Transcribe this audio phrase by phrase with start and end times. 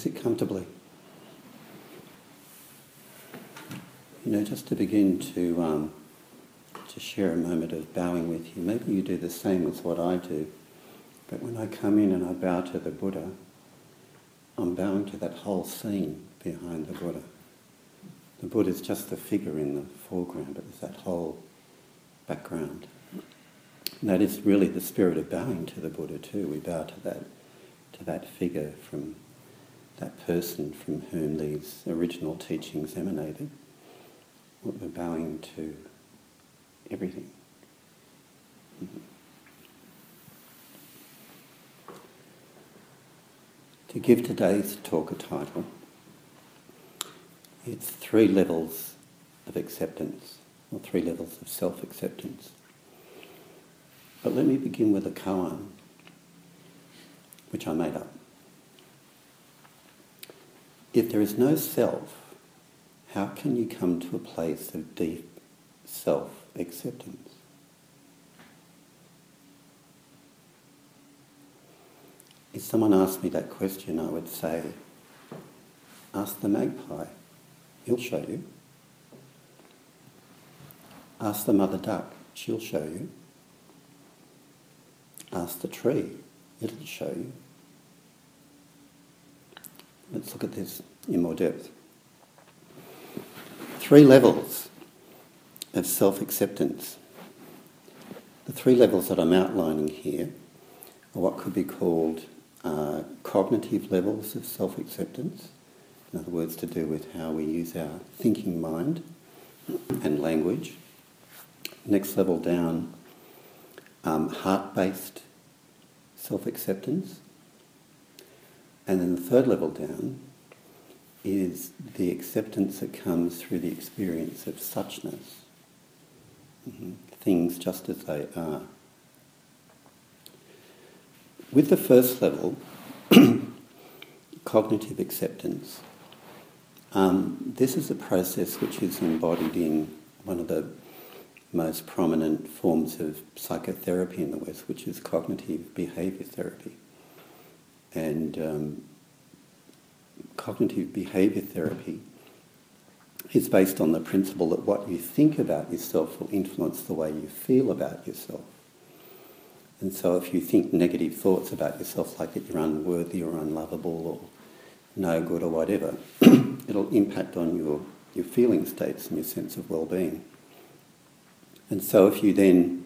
[0.00, 0.66] Sit comfortably.
[4.24, 5.92] You know, just to begin to um,
[6.88, 8.62] to share a moment of bowing with you.
[8.62, 10.50] Maybe you do the same as what I do,
[11.28, 13.28] but when I come in and I bow to the Buddha,
[14.56, 17.20] I'm bowing to that whole scene behind the Buddha.
[18.40, 21.42] The Buddha is just the figure in the foreground, but there's that whole
[22.26, 22.86] background.
[24.00, 26.46] And that is really the spirit of bowing to the Buddha too.
[26.46, 27.24] We bow to that,
[27.92, 29.16] to that figure from
[30.00, 33.50] that person from whom these original teachings emanated.
[34.62, 35.76] We're bowing to
[36.90, 37.30] everything.
[38.82, 38.98] Mm-hmm.
[43.88, 45.64] To give today's talk a title,
[47.66, 48.94] it's three levels
[49.46, 50.38] of acceptance,
[50.72, 52.50] or three levels of self-acceptance.
[54.22, 55.68] But let me begin with a koan,
[57.50, 58.19] which I made up.
[60.92, 62.16] If there is no self,
[63.14, 65.28] how can you come to a place of deep
[65.84, 67.30] self-acceptance?
[72.52, 74.64] If someone asked me that question, I would say,
[76.12, 77.06] ask the magpie,
[77.84, 78.42] he'll show you.
[81.20, 83.08] Ask the mother duck, she'll show you.
[85.32, 86.16] Ask the tree,
[86.60, 87.32] it'll show you.
[90.12, 91.70] Let's look at this in more depth.
[93.78, 94.68] Three levels
[95.72, 96.96] of self acceptance.
[98.46, 100.30] The three levels that I'm outlining here
[101.14, 102.22] are what could be called
[102.64, 105.48] uh, cognitive levels of self acceptance.
[106.12, 109.04] In other words, to do with how we use our thinking mind
[110.02, 110.74] and language.
[111.86, 112.92] Next level down,
[114.02, 115.22] um, heart based
[116.16, 117.20] self acceptance.
[118.90, 120.18] And then the third level down
[121.22, 125.44] is the acceptance that comes through the experience of suchness,
[126.68, 126.94] mm-hmm.
[127.20, 128.62] things just as they are.
[131.52, 132.56] With the first level,
[134.44, 135.82] cognitive acceptance,
[136.90, 140.66] um, this is a process which is embodied in one of the
[141.52, 146.76] most prominent forms of psychotherapy in the West, which is cognitive behavior therapy.
[147.94, 148.84] And um,
[150.36, 152.00] cognitive behavior therapy
[153.32, 157.10] is based on the principle that what you think about yourself will influence the way
[157.10, 158.42] you feel about yourself.
[159.80, 164.06] And so if you think negative thoughts about yourself, like that you're unworthy or unlovable
[164.06, 164.28] or
[164.96, 167.80] no good or whatever, it'll impact on your,
[168.14, 170.24] your feeling states and your sense of well-being.
[171.70, 172.84] And so if you then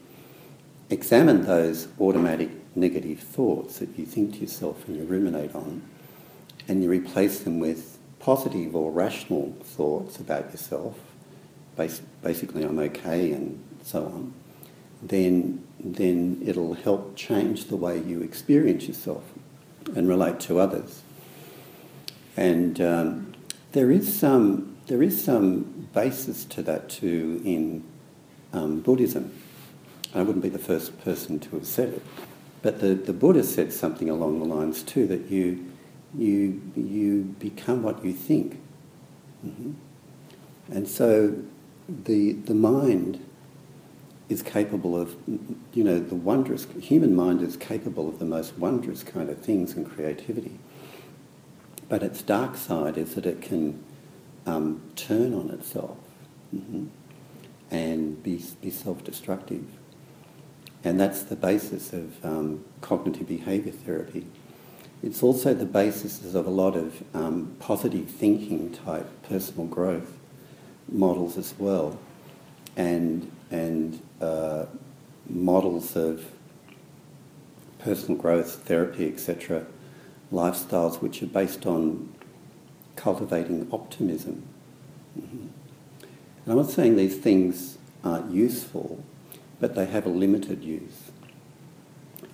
[0.91, 5.83] examine those automatic negative thoughts that you think to yourself and you ruminate on,
[6.69, 10.99] and you replace them with positive or rational thoughts about yourself,
[11.77, 14.33] basically I'm okay and so on,
[15.03, 19.25] then, then it'll help change the way you experience yourself
[19.95, 21.03] and relate to others.
[22.37, 23.35] And um,
[23.73, 27.85] there is some there is some basis to that too in
[28.53, 29.33] um, Buddhism.
[30.15, 32.03] I wouldn't be the first person to have said it,
[32.65, 35.71] but the, the Buddha said something along the lines too that you
[36.17, 38.59] you you become what you think,
[39.47, 39.73] mm-hmm.
[40.73, 41.37] and so
[41.87, 43.23] the the mind
[44.31, 45.15] is capable of
[45.75, 49.75] you know the wondrous human mind is capable of the most wondrous kind of things
[49.75, 50.59] and creativity.
[51.91, 53.85] But its dark side is that it can
[54.47, 55.99] um, turn on itself
[56.55, 56.87] mm-hmm,
[57.71, 59.67] and be, be self-destructive.
[60.85, 64.27] And that's the basis of um, cognitive behaviour therapy.
[65.03, 70.19] It's also the basis of a lot of um, positive thinking type personal growth
[70.89, 71.99] models as well,
[72.77, 74.67] and and uh,
[75.29, 76.25] models of
[77.79, 79.67] personal growth therapy, etc.,
[80.33, 82.13] lifestyles which are based on
[82.97, 84.43] cultivating optimism.
[85.19, 85.47] Mm-hmm.
[86.45, 89.03] And I'm not saying these things aren't useful,
[89.65, 91.11] but they have a limited use.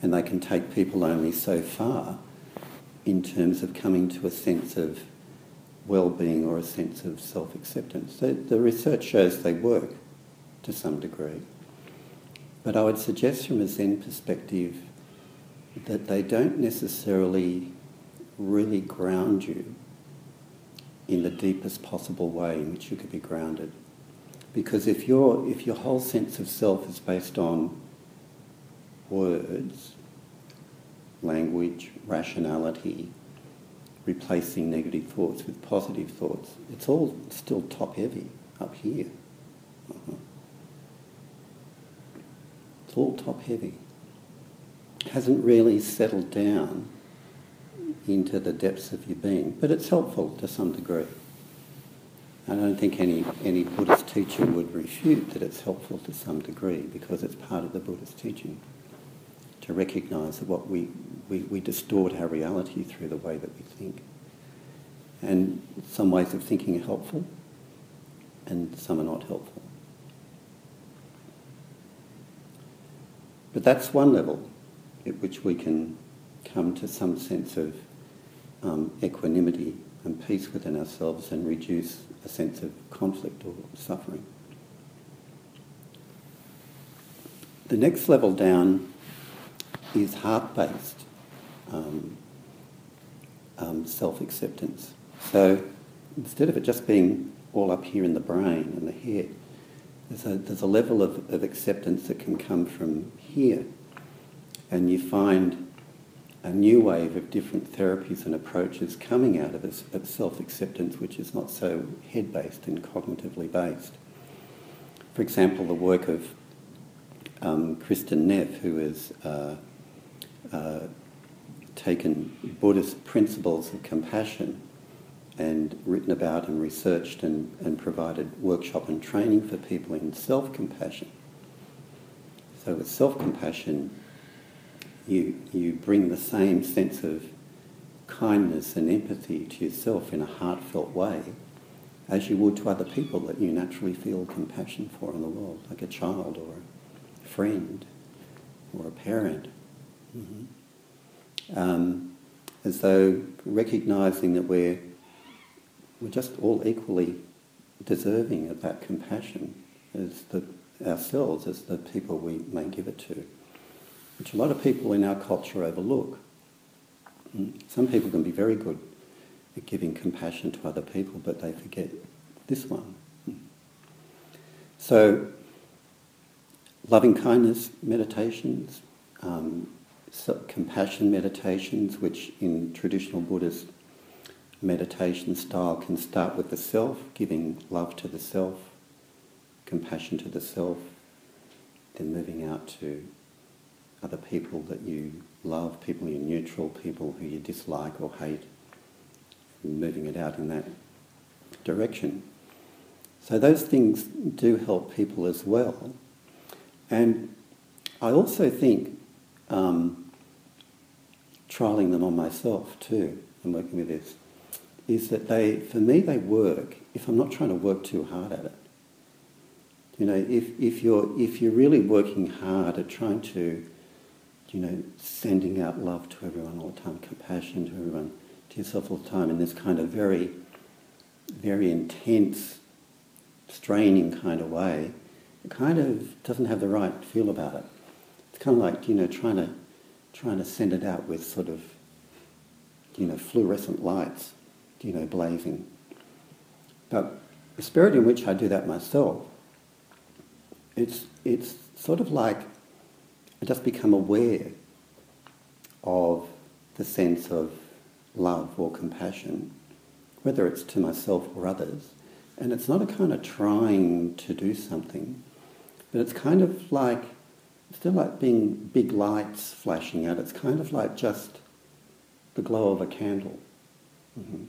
[0.02, 2.18] And they can take people only so far
[3.04, 4.98] in terms of coming to a sense of
[5.86, 8.16] well-being or a sense of self-acceptance.
[8.16, 9.90] The, the research shows they work
[10.64, 11.42] to some degree.
[12.64, 14.78] But I would suggest from a Zen perspective
[15.84, 17.70] that they don't necessarily
[18.38, 19.76] really ground you
[21.06, 23.70] in the deepest possible way in which you could be grounded.
[24.52, 27.80] Because if, your if your whole sense of self is based on
[29.08, 29.92] words,
[31.22, 33.10] language, rationality,
[34.06, 36.52] replacing negative thoughts with positive thoughts.
[36.72, 38.26] It's all still top heavy
[38.60, 39.06] up here.
[39.90, 40.16] Uh-huh.
[42.86, 43.74] It's all top heavy.
[45.04, 46.88] It Hasn't really settled down
[48.08, 51.06] into the depths of your being, but it's helpful to some degree.
[52.50, 56.80] I don't think any, any Buddhist teacher would refute that it's helpful to some degree
[56.80, 58.60] because it's part of the Buddhist teaching
[59.60, 60.88] to recognise that what we,
[61.28, 64.02] we, we distort our reality through the way that we think.
[65.22, 67.24] And some ways of thinking are helpful
[68.46, 69.62] and some are not helpful.
[73.52, 74.50] But that's one level
[75.06, 75.96] at which we can
[76.44, 77.76] come to some sense of
[78.64, 84.24] um, equanimity and peace within ourselves and reduce a sense of conflict or suffering.
[87.68, 88.92] The next level down
[89.94, 91.04] is heart-based
[91.72, 92.16] um,
[93.58, 94.92] um, self-acceptance.
[95.30, 95.62] So
[96.16, 99.34] instead of it just being all up here in the brain and the head,
[100.08, 103.64] there's a, there's a level of, of acceptance that can come from here.
[104.70, 105.69] And you find
[106.42, 109.64] a new wave of different therapies and approaches coming out of,
[109.94, 113.94] of self-acceptance, which is not so head-based and cognitively based.
[115.14, 116.34] For example, the work of
[117.42, 119.56] um, Kristin Neff, who has uh,
[120.52, 120.80] uh,
[121.74, 124.60] taken Buddhist principles of compassion
[125.38, 131.10] and written about and researched and, and provided workshop and training for people in self-compassion.
[132.64, 133.90] So with self-compassion,
[135.06, 137.24] you, you bring the same sense of
[138.06, 141.22] kindness and empathy to yourself in a heartfelt way
[142.08, 145.64] as you would to other people that you naturally feel compassion for in the world,
[145.70, 146.54] like a child or
[147.24, 147.86] a friend
[148.76, 149.46] or a parent.
[150.16, 151.58] Mm-hmm.
[151.58, 152.16] Um,
[152.64, 154.80] as though recognizing that we're,
[156.00, 157.16] we're just all equally
[157.84, 159.62] deserving of that compassion
[159.94, 160.44] as the,
[160.84, 163.26] ourselves, as the people we may give it to
[164.20, 166.18] which a lot of people in our culture overlook.
[167.34, 167.58] Mm.
[167.68, 168.78] Some people can be very good
[169.56, 171.88] at giving compassion to other people, but they forget
[172.46, 172.94] this one.
[173.28, 173.38] Mm.
[174.76, 175.28] So,
[176.86, 178.82] loving kindness meditations,
[179.22, 179.68] um,
[180.48, 183.68] compassion meditations, which in traditional Buddhist
[184.60, 188.58] meditation style can start with the self, giving love to the self,
[189.64, 190.76] compassion to the self,
[191.94, 193.08] then moving out to
[194.02, 198.44] other people that you love, people you're neutral, people who you dislike or hate,
[199.62, 200.64] moving it out in that
[201.64, 202.22] direction.
[203.20, 205.94] So those things do help people as well.
[206.90, 207.34] And
[208.00, 208.98] I also think
[209.50, 210.10] um,
[211.48, 214.14] trialing them on myself too, and working with this,
[214.88, 218.32] is that they, for me, they work if I'm not trying to work too hard
[218.32, 218.54] at it.
[219.98, 223.66] You know, if, if, you're, if you're really working hard at trying to
[224.50, 228.12] you know, sending out love to everyone all the time, compassion to everyone,
[228.50, 230.30] to yourself all the time, in this kind of very,
[231.32, 232.58] very intense,
[233.48, 234.90] straining kind of way,
[235.44, 237.64] it kind of doesn't have the right feel about it.
[238.32, 239.50] It's kind of like, you know, trying to,
[240.12, 241.62] trying to send it out with sort of,
[242.96, 244.32] you know, fluorescent lights,
[244.80, 245.66] you know, blazing.
[246.88, 247.20] But
[247.56, 249.26] the spirit in which I do that myself,
[250.74, 252.40] it's, it's sort of like
[253.42, 254.48] I just become aware
[255.82, 256.28] of
[256.74, 257.52] the sense of
[258.14, 259.50] love or compassion,
[260.22, 261.90] whether it's to myself or others.
[262.36, 265.22] And it's not a kind of trying to do something,
[265.92, 267.02] but it's kind of like,
[267.74, 270.18] still like being big lights flashing out.
[270.18, 271.38] It's kind of like just
[272.34, 273.38] the glow of a candle.
[274.18, 274.44] Mm-hmm.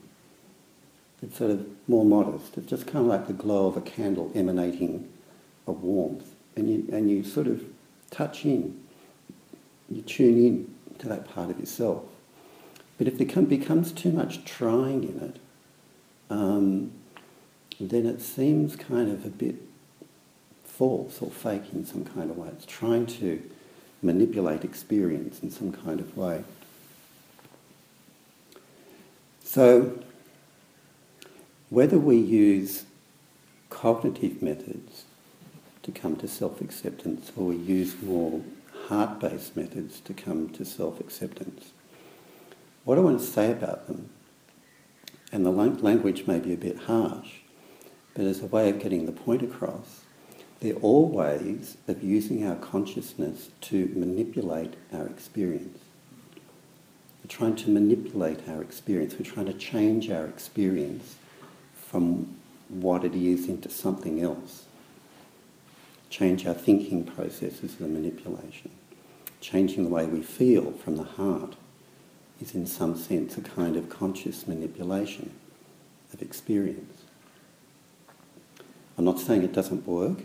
[1.22, 2.58] It's sort of more modest.
[2.58, 5.08] It's just kind of like the glow of a candle emanating
[5.68, 6.34] a warmth.
[6.56, 7.64] And you, and you sort of
[8.10, 8.81] touch in,
[9.96, 12.04] you tune in to that part of yourself.
[12.98, 15.40] But if there becomes too much trying in it,
[16.30, 16.92] um,
[17.80, 19.56] then it seems kind of a bit
[20.64, 22.50] false or fake in some kind of way.
[22.50, 23.42] It's trying to
[24.02, 26.44] manipulate experience in some kind of way.
[29.44, 30.00] So,
[31.70, 32.86] whether we use
[33.70, 35.06] cognitive methods
[35.84, 38.42] to come to self acceptance or we use more
[38.88, 41.72] heart-based methods to come to self-acceptance.
[42.84, 44.10] What I want to say about them,
[45.32, 47.40] and the language may be a bit harsh,
[48.14, 50.02] but as a way of getting the point across,
[50.60, 55.80] they're all ways of using our consciousness to manipulate our experience.
[57.24, 59.16] We're trying to manipulate our experience.
[59.18, 61.16] We're trying to change our experience
[61.76, 62.36] from
[62.68, 64.66] what it is into something else.
[66.12, 68.70] Change our thinking processes the manipulation.
[69.40, 71.56] Changing the way we feel from the heart
[72.42, 75.32] is in some sense a kind of conscious manipulation
[76.14, 77.04] of experience.
[78.98, 80.18] I'm not saying it doesn't work,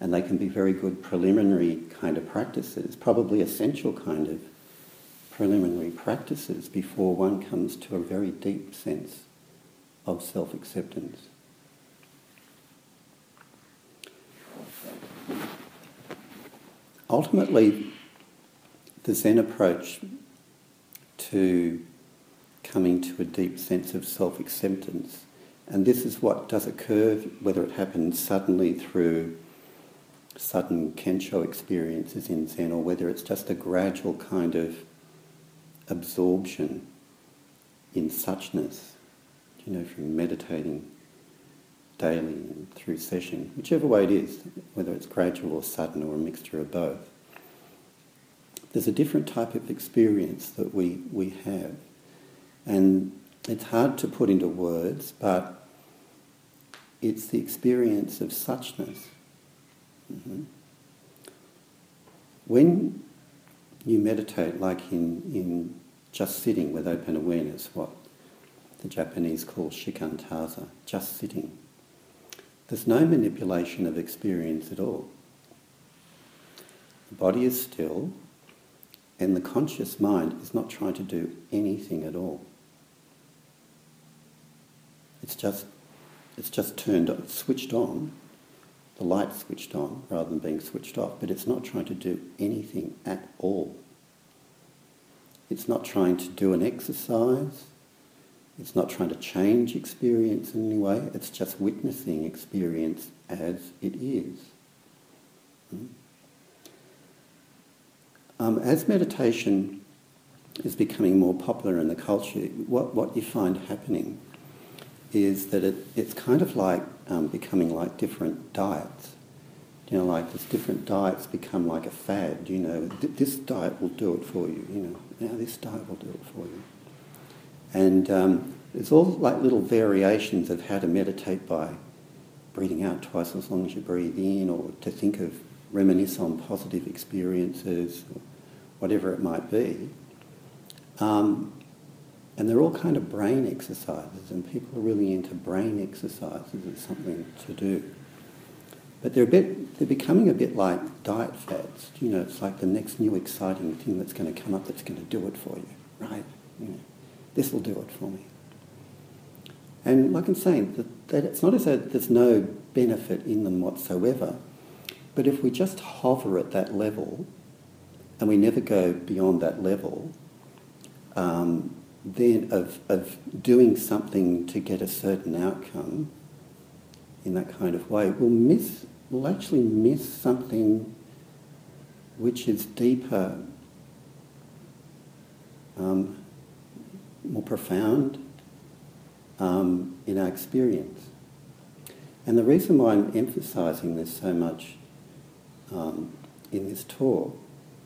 [0.00, 4.40] and they can be very good preliminary kind of practices, probably essential kind of
[5.30, 9.20] preliminary practices before one comes to a very deep sense
[10.04, 11.28] of self-acceptance.
[17.10, 17.92] Ultimately,
[19.04, 20.00] the Zen approach
[21.16, 21.84] to
[22.62, 25.24] coming to a deep sense of self-acceptance,
[25.66, 29.38] and this is what does occur, whether it happens suddenly through
[30.36, 34.84] sudden Kensho experiences in Zen or whether it's just a gradual kind of
[35.88, 36.86] absorption
[37.94, 38.92] in suchness,
[39.64, 40.90] you know, from meditating
[41.98, 44.40] daily and through session, whichever way it is,
[44.74, 47.10] whether it's gradual or sudden or a mixture of both.
[48.72, 51.74] There's a different type of experience that we, we have.
[52.64, 55.66] And it's hard to put into words, but
[57.00, 59.06] it's the experience of suchness
[60.12, 60.44] Mm-hmm.
[62.46, 63.04] When
[63.84, 65.80] you meditate, like in, in
[66.12, 67.90] just sitting with open awareness, what
[68.80, 71.58] the Japanese call shikantaza, just sitting,
[72.68, 75.08] there's no manipulation of experience at all.
[77.08, 78.12] The body is still,
[79.18, 82.42] and the conscious mind is not trying to do anything at all.
[85.22, 85.66] It's just,
[86.36, 88.12] it's just turned, it's switched on
[88.98, 92.20] the light switched on rather than being switched off, but it's not trying to do
[92.38, 93.76] anything at all.
[95.48, 97.64] It's not trying to do an exercise.
[98.58, 101.10] It's not trying to change experience in any way.
[101.14, 104.40] It's just witnessing experience as it is.
[108.40, 109.84] Um, as meditation
[110.64, 114.18] is becoming more popular in the culture, what, what you find happening
[115.12, 119.12] is that it, it's kind of like um, becoming like different diets.
[119.88, 122.48] You know, like this different diets become like a fad.
[122.48, 124.66] You know, this diet will do it for you.
[124.70, 126.62] You know, now this diet will do it for you.
[127.74, 131.74] And um, it's all like little variations of how to meditate by
[132.52, 135.32] breathing out twice as long as you breathe in, or to think of
[135.70, 138.04] reminisce on positive experiences,
[138.78, 139.90] whatever it might be.
[140.98, 141.52] Um,
[142.36, 146.80] and they're all kind of brain exercises, and people are really into brain exercises as
[146.80, 147.82] something to do.
[149.02, 151.90] But they're a bit, they're becoming a bit like diet fads.
[152.00, 154.82] You know, it's like the next new exciting thing that's going to come up that's
[154.82, 155.68] going to do it for you,
[156.00, 156.24] right?
[156.60, 156.80] You know,
[157.38, 158.26] this will do it for me.
[159.84, 162.40] And like I'm saying, that, that it's not as though there's no
[162.74, 164.34] benefit in them whatsoever,
[165.14, 167.26] but if we just hover at that level
[168.18, 170.10] and we never go beyond that level,
[171.14, 176.10] um, then of, of doing something to get a certain outcome
[177.24, 180.92] in that kind of way, we'll miss, we'll actually miss something
[182.16, 183.38] which is deeper,
[185.78, 186.17] um,
[187.24, 188.24] more profound
[189.38, 191.06] um, in our experience.
[192.26, 194.76] And the reason why I'm emphasising this so much
[195.72, 196.12] um,
[196.52, 197.38] in this talk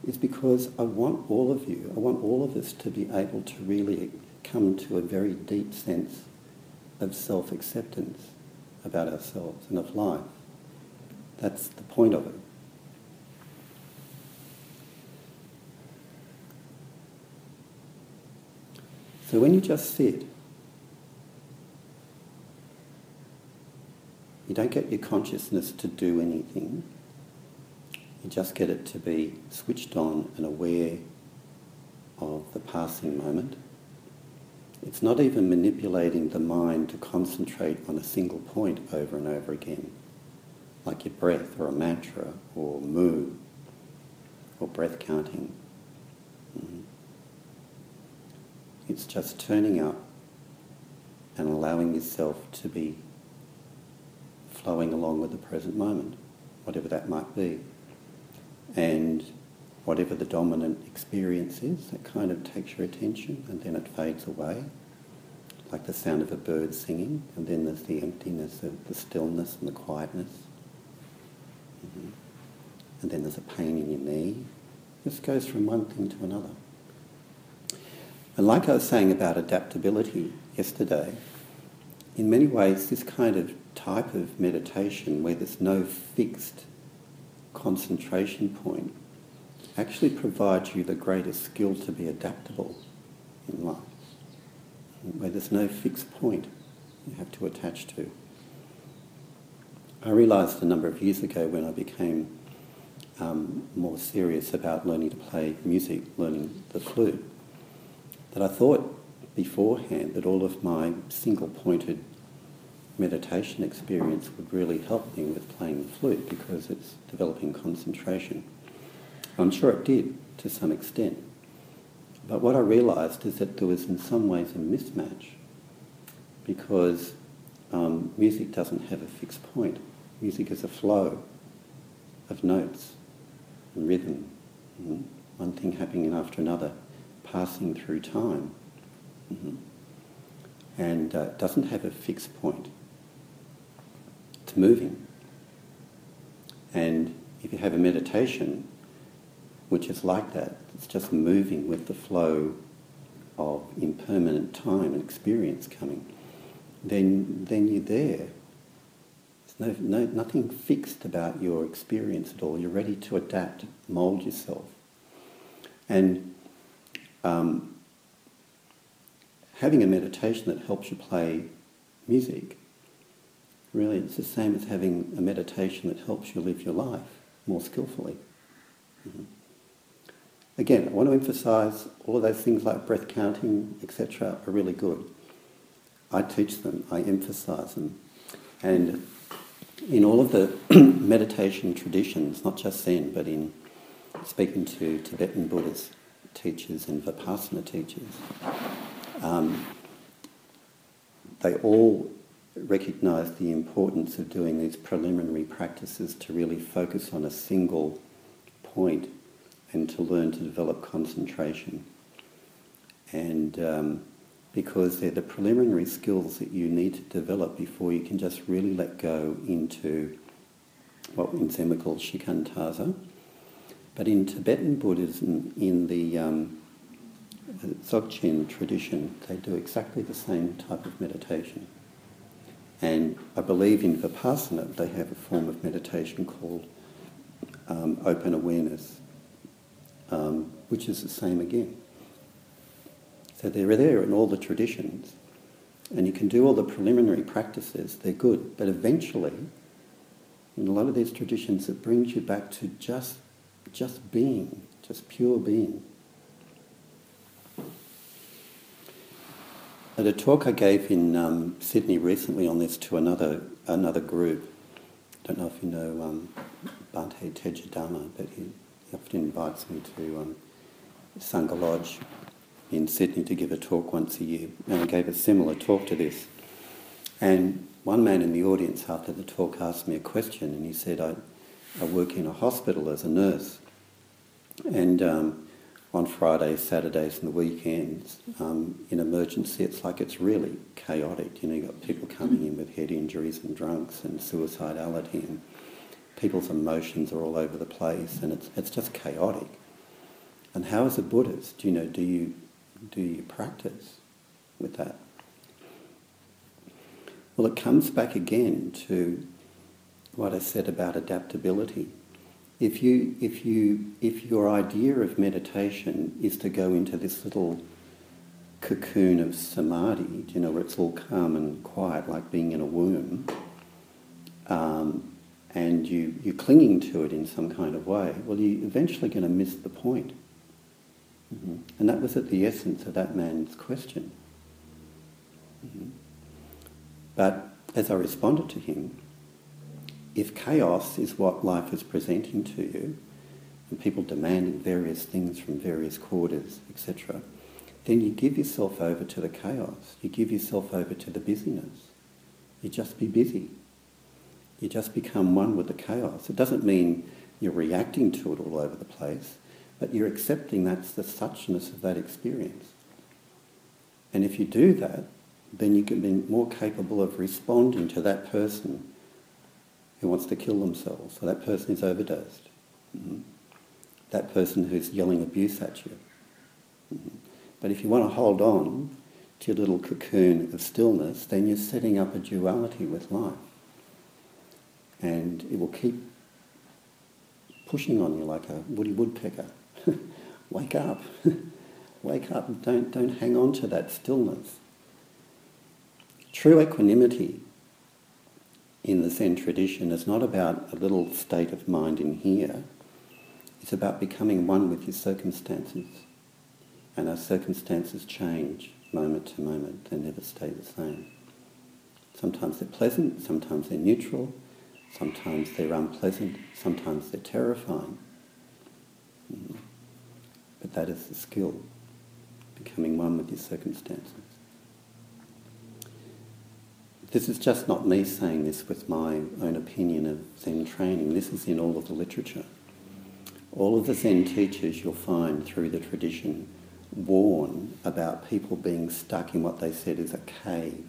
[0.07, 3.43] is because I want all of you, I want all of us to be able
[3.43, 4.11] to really
[4.43, 6.23] come to a very deep sense
[7.01, 8.29] of self-acceptance
[8.85, 10.21] about ourselves and of life.
[11.39, 12.42] That's the point of it.
[19.33, 20.27] So when you just sit,
[24.47, 26.83] you don't get your consciousness to do anything.
[28.23, 30.99] You just get it to be switched on and aware
[32.19, 33.57] of the passing moment.
[34.87, 39.51] It's not even manipulating the mind to concentrate on a single point over and over
[39.51, 39.93] again,
[40.85, 43.31] like your breath or a mantra or mu
[44.61, 45.55] or breath counting.
[46.59, 46.81] Mm-hmm.
[48.93, 49.97] It's just turning up
[51.39, 52.99] and allowing yourself to be
[54.51, 56.19] flowing along with the present moment,
[56.65, 57.61] whatever that might be
[58.77, 59.25] and
[59.87, 64.27] whatever the dominant experience is, that kind of takes your attention and then it fades
[64.27, 64.63] away,
[65.71, 69.57] like the sound of a bird singing, and then there's the emptiness of the stillness
[69.59, 70.29] and the quietness.
[71.87, 72.09] Mm-hmm.
[73.01, 74.45] And then there's a pain in your knee.
[75.03, 76.51] This goes from one thing to another.
[78.37, 81.13] And like I was saying about adaptability yesterday,
[82.17, 86.65] in many ways, this kind of type of meditation where there's no fixed
[87.53, 88.95] concentration point
[89.77, 92.77] actually provides you the greatest skill to be adaptable
[93.49, 93.77] in life,
[95.03, 96.47] where there's no fixed point
[97.07, 98.11] you have to attach to.
[100.03, 102.39] I realised a number of years ago when I became
[103.21, 107.25] um, more serious about learning to play music, learning the flute,
[108.33, 108.99] that I thought
[109.35, 112.05] beforehand that all of my single pointed
[112.99, 118.45] meditation experience would really help me with playing the flute because it's developing concentration.
[119.39, 121.23] I'm sure it did to some extent.
[122.29, 125.31] But what I realised is that there was in some ways a mismatch
[126.45, 127.15] because
[127.73, 129.79] um, music doesn't have a fixed point.
[130.21, 131.23] Music is a flow
[132.29, 132.93] of notes
[133.75, 134.31] and rhythm,
[134.81, 135.03] mm-hmm.
[135.39, 136.73] one thing happening after another,
[137.33, 138.55] passing through time.
[139.33, 139.57] Mm-hmm.
[140.79, 142.69] And uh, doesn't have a fixed point.
[144.43, 145.07] It's moving.
[146.75, 148.69] And if you have a meditation,
[149.69, 152.55] which is like that, it's just moving with the flow
[153.39, 156.07] of impermanent time and experience coming,
[156.85, 158.29] then, then you're there.
[159.59, 162.59] There's no, no, nothing fixed about your experience at all.
[162.59, 164.65] You're ready to adapt, mould yourself.
[165.89, 166.32] And
[167.25, 167.75] um,
[169.59, 171.45] having a meditation that helps you play
[172.09, 172.59] music,
[173.73, 177.01] really it's the same as having a meditation that helps you live your life
[177.47, 178.17] more skillfully.
[179.09, 179.25] Mm-hmm.
[180.59, 184.75] Again, I want to emphasize all of those things like breath counting, etc., are really
[184.75, 185.05] good.
[186.13, 187.99] I teach them, I emphasize them.
[188.63, 189.07] And
[189.91, 193.53] in all of the meditation traditions, not just Zen, but in
[194.25, 195.93] speaking to Tibetan Buddhist
[196.35, 198.09] teachers and Vipassana teachers,
[199.23, 199.65] um,
[201.41, 202.11] they all
[202.55, 208.01] recognize the importance of doing these preliminary practices to really focus on a single
[208.63, 209.09] point
[209.73, 211.85] and to learn to develop concentration.
[213.13, 214.03] And um,
[214.53, 218.75] because they're the preliminary skills that you need to develop before you can just really
[218.75, 220.19] let go into
[221.15, 222.95] what in Zen we call shikantaza.
[223.95, 226.63] But in Tibetan Buddhism, in the um,
[227.63, 231.67] Dzogchen tradition, they do exactly the same type of meditation.
[232.81, 236.67] And I believe in Vipassana they have a form of meditation called
[237.69, 239.01] um, open awareness,
[240.11, 241.77] um, which is the same again.
[243.41, 245.15] So they're there in all the traditions,
[245.95, 249.33] and you can do all the preliminary practices, they're good, but eventually,
[250.57, 253.17] in a lot of these traditions, it brings you back to just,
[253.73, 255.83] just being, just pure being.
[259.99, 264.51] At a talk I gave in um, Sydney recently on this to another another group,
[265.23, 266.29] I don't know if you know um,
[266.93, 268.51] Bhante Tejadhammo, but he,
[268.91, 270.37] he, often invites me to um,
[271.19, 272.01] Sangha Lodge
[272.73, 275.87] in Sydney to give a talk once a year, and I gave a similar talk
[275.89, 276.27] to this.
[277.21, 280.73] And one man in the audience after the talk asked me a question, and he
[280.73, 281.17] said, I,
[281.81, 283.59] I work in a hospital as a nurse,
[284.65, 285.49] and um,
[285.95, 291.43] on Fridays, Saturdays, and the weekends, um, in emergency, it's like it's really chaotic.
[291.43, 295.41] You know, you've got people coming in with head injuries and drunks and suicidality, and
[296.17, 299.49] people's emotions are all over the place, and it's, it's just chaotic.
[300.55, 302.35] And how, as a Buddhist, you know, do you
[302.91, 303.97] do you practice
[304.59, 304.97] with that?
[307.37, 309.27] Well, it comes back again to
[310.15, 311.89] what I said about adaptability.
[312.61, 317.61] If you, if you, if your idea of meditation is to go into this little
[318.61, 322.65] cocoon of samadhi, you know, where it's all calm and quiet, like being in a
[322.65, 323.27] womb,
[324.47, 325.13] um,
[325.55, 329.23] and you, you're clinging to it in some kind of way, well, you're eventually going
[329.23, 330.13] to miss the point.
[331.35, 331.57] Mm-hmm.
[331.79, 334.13] And that was at the essence of that man's question.
[335.67, 335.89] Mm-hmm.
[337.17, 338.97] But as I responded to him,
[340.15, 342.99] if chaos is what life is presenting to you,
[343.71, 347.23] and people demanding various things from various quarters, etc.,
[347.85, 349.97] then you give yourself over to the chaos.
[350.03, 351.89] You give yourself over to the busyness.
[352.61, 353.51] You just be busy.
[354.61, 356.31] You just become one with the chaos.
[356.31, 359.37] It doesn't mean you're reacting to it all over the place.
[359.81, 362.67] But you're accepting that's the suchness of that experience.
[364.15, 365.05] And if you do that,
[365.53, 368.92] then you can be more capable of responding to that person
[370.03, 372.49] who wants to kill themselves, or that person who's overdosed,
[372.95, 373.21] mm-hmm.
[374.11, 375.97] that person who's yelling abuse at you.
[376.93, 377.17] Mm-hmm.
[377.61, 378.97] But if you want to hold on
[379.41, 383.35] to your little cocoon of stillness, then you're setting up a duality with life.
[385.01, 386.03] And it will keep
[387.67, 389.47] pushing on you like a woody woodpecker.
[390.51, 391.01] Wake up.
[392.03, 392.63] Wake up.
[392.63, 394.57] Don't, don't hang on to that stillness.
[396.33, 397.41] True equanimity
[398.85, 402.65] in the Zen tradition is not about a little state of mind in here.
[403.61, 405.87] It's about becoming one with your circumstances.
[406.97, 409.89] And our circumstances change moment to moment.
[409.89, 411.11] They never stay the same.
[412.15, 414.35] Sometimes they're pleasant, sometimes they're neutral,
[414.93, 417.99] sometimes they're unpleasant, sometimes they're terrifying.
[419.33, 419.57] Mm-hmm.
[420.61, 421.63] But that is the skill,
[422.63, 424.32] becoming one with your circumstances.
[427.13, 431.13] This is just not me saying this with my own opinion of Zen training.
[431.13, 432.47] This is in all of the literature.
[433.53, 436.49] All of the Zen teachers you'll find through the tradition
[436.91, 440.87] warn about people being stuck in what they said is a cave.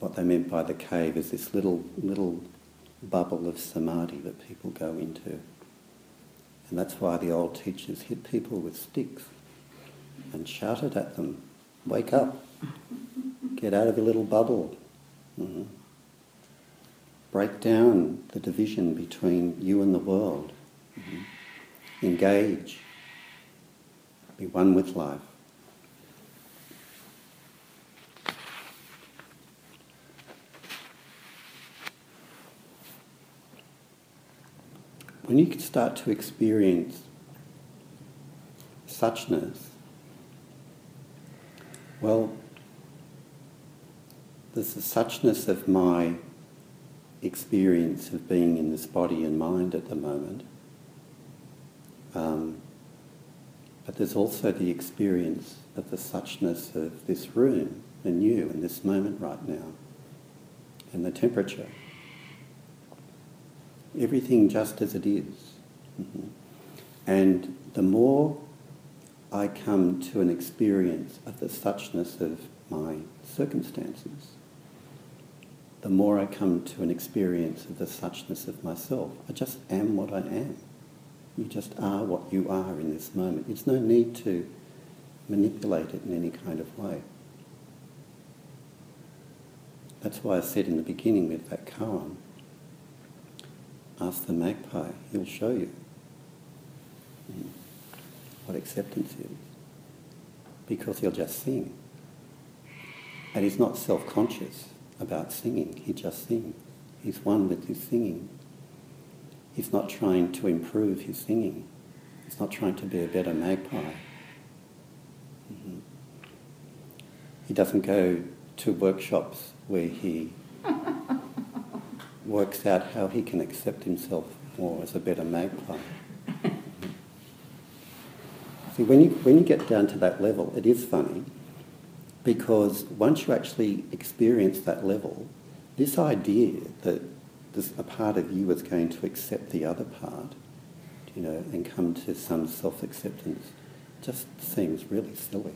[0.00, 2.42] What they meant by the cave is this little little
[3.00, 5.38] bubble of samadhi that people go into.
[6.68, 9.22] And that's why the old teachers hit people with sticks
[10.32, 11.42] and shouted at them,
[11.86, 12.44] wake up,
[13.60, 14.76] get out of your little bubble.
[15.38, 15.64] Mm-hmm.
[17.32, 20.52] Break down the division between you and the world.
[20.98, 22.06] Mm-hmm.
[22.06, 22.80] Engage.
[24.36, 25.20] Be one with life.
[35.24, 37.02] When you start to experience
[38.86, 39.58] suchness,
[42.00, 42.32] well,
[44.64, 46.14] the suchness of my
[47.22, 50.42] experience of being in this body and mind at the moment.
[52.14, 52.60] Um,
[53.86, 58.84] but there's also the experience of the suchness of this room and you in this
[58.84, 59.72] moment right now,
[60.92, 61.68] and the temperature.
[63.98, 65.54] Everything just as it is.
[66.00, 66.28] Mm-hmm.
[67.06, 68.38] And the more
[69.32, 72.40] I come to an experience of the suchness of
[72.70, 74.36] my circumstances,
[75.80, 79.12] the more I come to an experience of the suchness of myself.
[79.28, 80.56] I just am what I am.
[81.36, 83.46] You just are what you are in this moment.
[83.46, 84.48] There's no need to
[85.28, 87.02] manipulate it in any kind of way.
[90.00, 92.16] That's why I said in the beginning with that koan,
[94.00, 95.70] ask the magpie, he'll show you
[98.46, 99.30] what acceptance is.
[100.66, 101.72] Because he'll just sing.
[103.34, 104.68] And he's not self-conscious
[105.00, 106.54] about singing, he just sings.
[107.02, 108.28] He's one with his singing.
[109.54, 111.66] He's not trying to improve his singing.
[112.24, 113.92] He's not trying to be a better magpie.
[115.52, 115.78] Mm-hmm.
[117.46, 118.22] He doesn't go
[118.58, 120.32] to workshops where he
[122.26, 124.26] works out how he can accept himself
[124.58, 125.78] more as a better magpie.
[128.76, 131.24] See, when you, when you get down to that level, it is funny
[132.24, 135.26] because once you actually experience that level,
[135.76, 137.02] this idea that
[137.76, 140.34] a part of you is going to accept the other part,
[141.14, 143.52] you know, and come to some self-acceptance,
[144.02, 145.54] just seems really silly.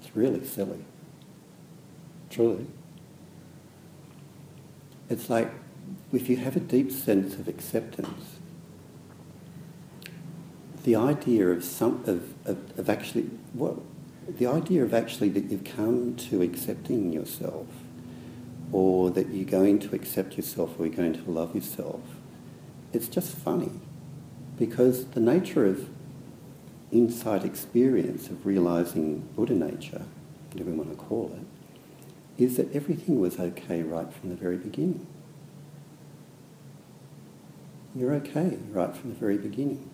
[0.00, 0.84] It's really silly.
[2.28, 2.66] Truly.
[5.08, 5.50] It's like
[6.12, 8.36] if you have a deep sense of acceptance,
[10.84, 13.82] the idea of some of, of, of actually well,
[14.28, 17.66] the idea of actually that you've come to accepting yourself
[18.70, 22.00] or that you're going to accept yourself or you're going to love yourself,
[22.92, 23.80] it's just funny
[24.58, 25.88] because the nature of
[26.90, 30.02] insight experience of realizing Buddha nature,
[30.50, 34.56] whatever we want to call it, is that everything was okay right from the very
[34.56, 35.06] beginning.
[37.94, 39.91] You're okay right from the very beginning.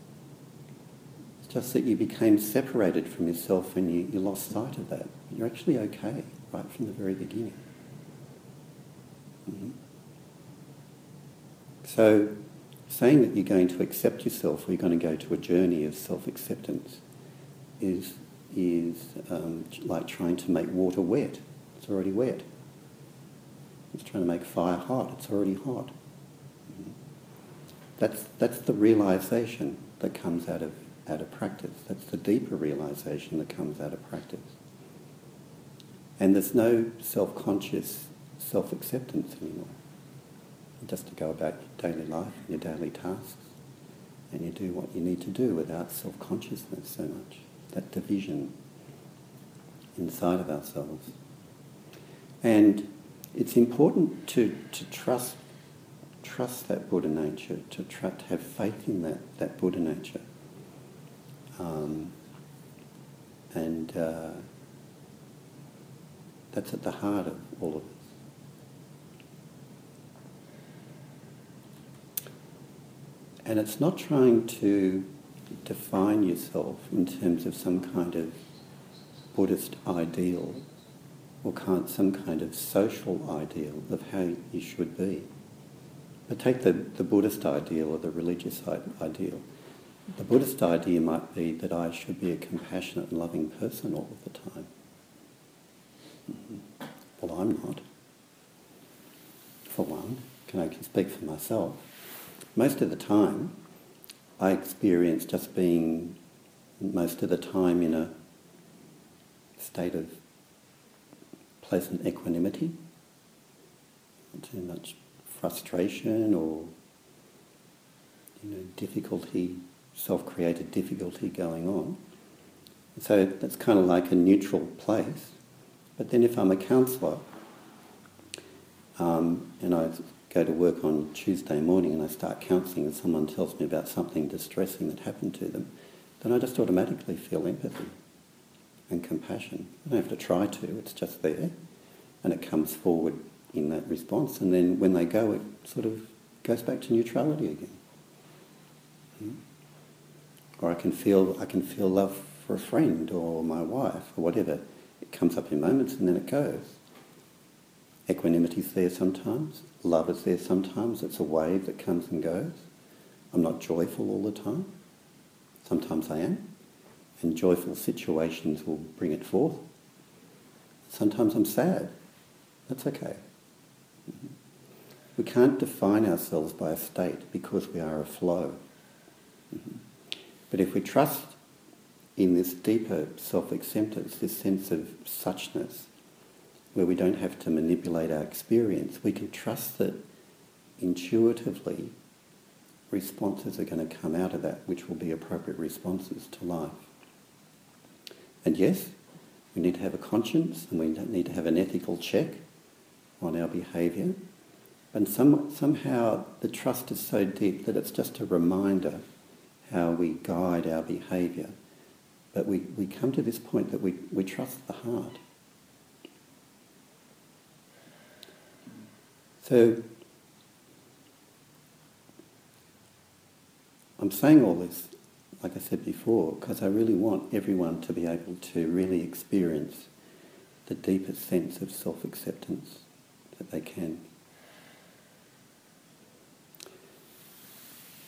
[1.48, 5.08] Just that you became separated from yourself and you, you lost sight of that.
[5.34, 7.54] You're actually okay right from the very beginning.
[9.50, 9.70] Mm-hmm.
[11.84, 12.28] So,
[12.88, 15.84] saying that you're going to accept yourself or you're going to go to a journey
[15.84, 16.98] of self-acceptance
[17.80, 18.14] is,
[18.54, 21.38] is um, like trying to make water wet.
[21.78, 22.42] It's already wet.
[23.94, 25.12] It's trying to make fire hot.
[25.18, 25.88] It's already hot.
[26.72, 26.90] Mm-hmm.
[27.98, 30.72] That's, that's the realization that comes out of,
[31.08, 31.78] out of practice.
[31.86, 34.40] That's the deeper realization that comes out of practice.
[36.20, 38.06] And there's no self-conscious
[38.38, 39.66] self-acceptance anymore.
[40.86, 43.36] Just to go about your daily life, and your daily tasks,
[44.32, 47.38] and you do what you need to do without self-consciousness so much.
[47.72, 48.52] that division
[49.96, 51.10] inside of ourselves.
[52.42, 52.92] And
[53.34, 55.36] it's important to, to trust
[56.22, 60.20] trust that Buddha nature, to, to have faith in that, that Buddha nature.
[61.58, 62.12] Um,
[63.54, 64.30] and uh,
[66.52, 67.92] that's at the heart of all of this.
[73.44, 75.04] And it's not trying to
[75.64, 78.32] define yourself in terms of some kind of
[79.34, 80.54] Buddhist ideal
[81.44, 81.54] or
[81.86, 85.22] some kind of social ideal of how you should be.
[86.28, 88.62] But take the, the Buddhist ideal or the religious
[89.00, 89.40] ideal.
[90.16, 94.08] The Buddhist idea might be that I should be a compassionate and loving person all
[94.10, 94.66] of the time.
[96.30, 96.86] Mm-hmm.
[97.20, 97.80] Well, I'm not.
[99.64, 101.76] For one, can I speak for myself?
[102.56, 103.54] Most of the time,
[104.40, 106.16] I experience just being
[106.80, 108.10] most of the time in a
[109.58, 110.10] state of
[111.60, 112.72] pleasant equanimity,
[114.32, 116.64] not too much frustration or
[118.42, 119.56] you know difficulty,
[119.98, 121.96] self-created difficulty going on.
[123.00, 125.30] So that's kind of like a neutral place.
[125.96, 127.18] But then if I'm a counsellor
[128.98, 129.90] um, and I
[130.30, 133.88] go to work on Tuesday morning and I start counselling and someone tells me about
[133.88, 135.70] something distressing that happened to them,
[136.20, 137.86] then I just automatically feel empathy
[138.90, 139.68] and compassion.
[139.86, 141.50] I don't have to try to, it's just there.
[142.24, 143.18] And it comes forward
[143.54, 144.40] in that response.
[144.40, 146.06] And then when they go, it sort of
[146.42, 147.76] goes back to neutrality again.
[149.18, 149.30] Hmm?
[150.60, 154.24] Or I can feel I can feel love for a friend or my wife or
[154.24, 154.60] whatever.
[155.00, 156.74] It comes up in moments and then it goes.
[158.08, 159.62] Equanimity is there sometimes.
[159.82, 161.02] Love is there sometimes.
[161.02, 162.52] It's a wave that comes and goes.
[163.32, 164.64] I'm not joyful all the time.
[165.64, 166.48] Sometimes I am.
[167.20, 169.56] And joyful situations will bring it forth.
[170.88, 171.90] Sometimes I'm sad.
[172.68, 173.16] That's okay.
[175.18, 178.54] We can't define ourselves by a state because we are a flow.
[180.50, 181.22] But if we trust
[182.16, 185.84] in this deeper self-acceptance, this sense of suchness,
[186.74, 189.94] where we don't have to manipulate our experience, we can trust that
[190.80, 191.90] intuitively
[192.90, 196.70] responses are going to come out of that which will be appropriate responses to life.
[198.44, 198.90] And yes,
[199.54, 202.28] we need to have a conscience and we need to have an ethical check
[203.20, 204.14] on our behaviour.
[204.94, 209.00] And some, somehow the trust is so deep that it's just a reminder
[209.70, 211.50] how we guide our behaviour.
[212.34, 215.18] But we, we come to this point that we, we trust the heart.
[219.42, 219.82] So
[223.98, 224.88] I'm saying all this,
[225.42, 229.86] like I said before, because I really want everyone to be able to really experience
[230.66, 232.80] the deepest sense of self-acceptance
[233.38, 234.00] that they can.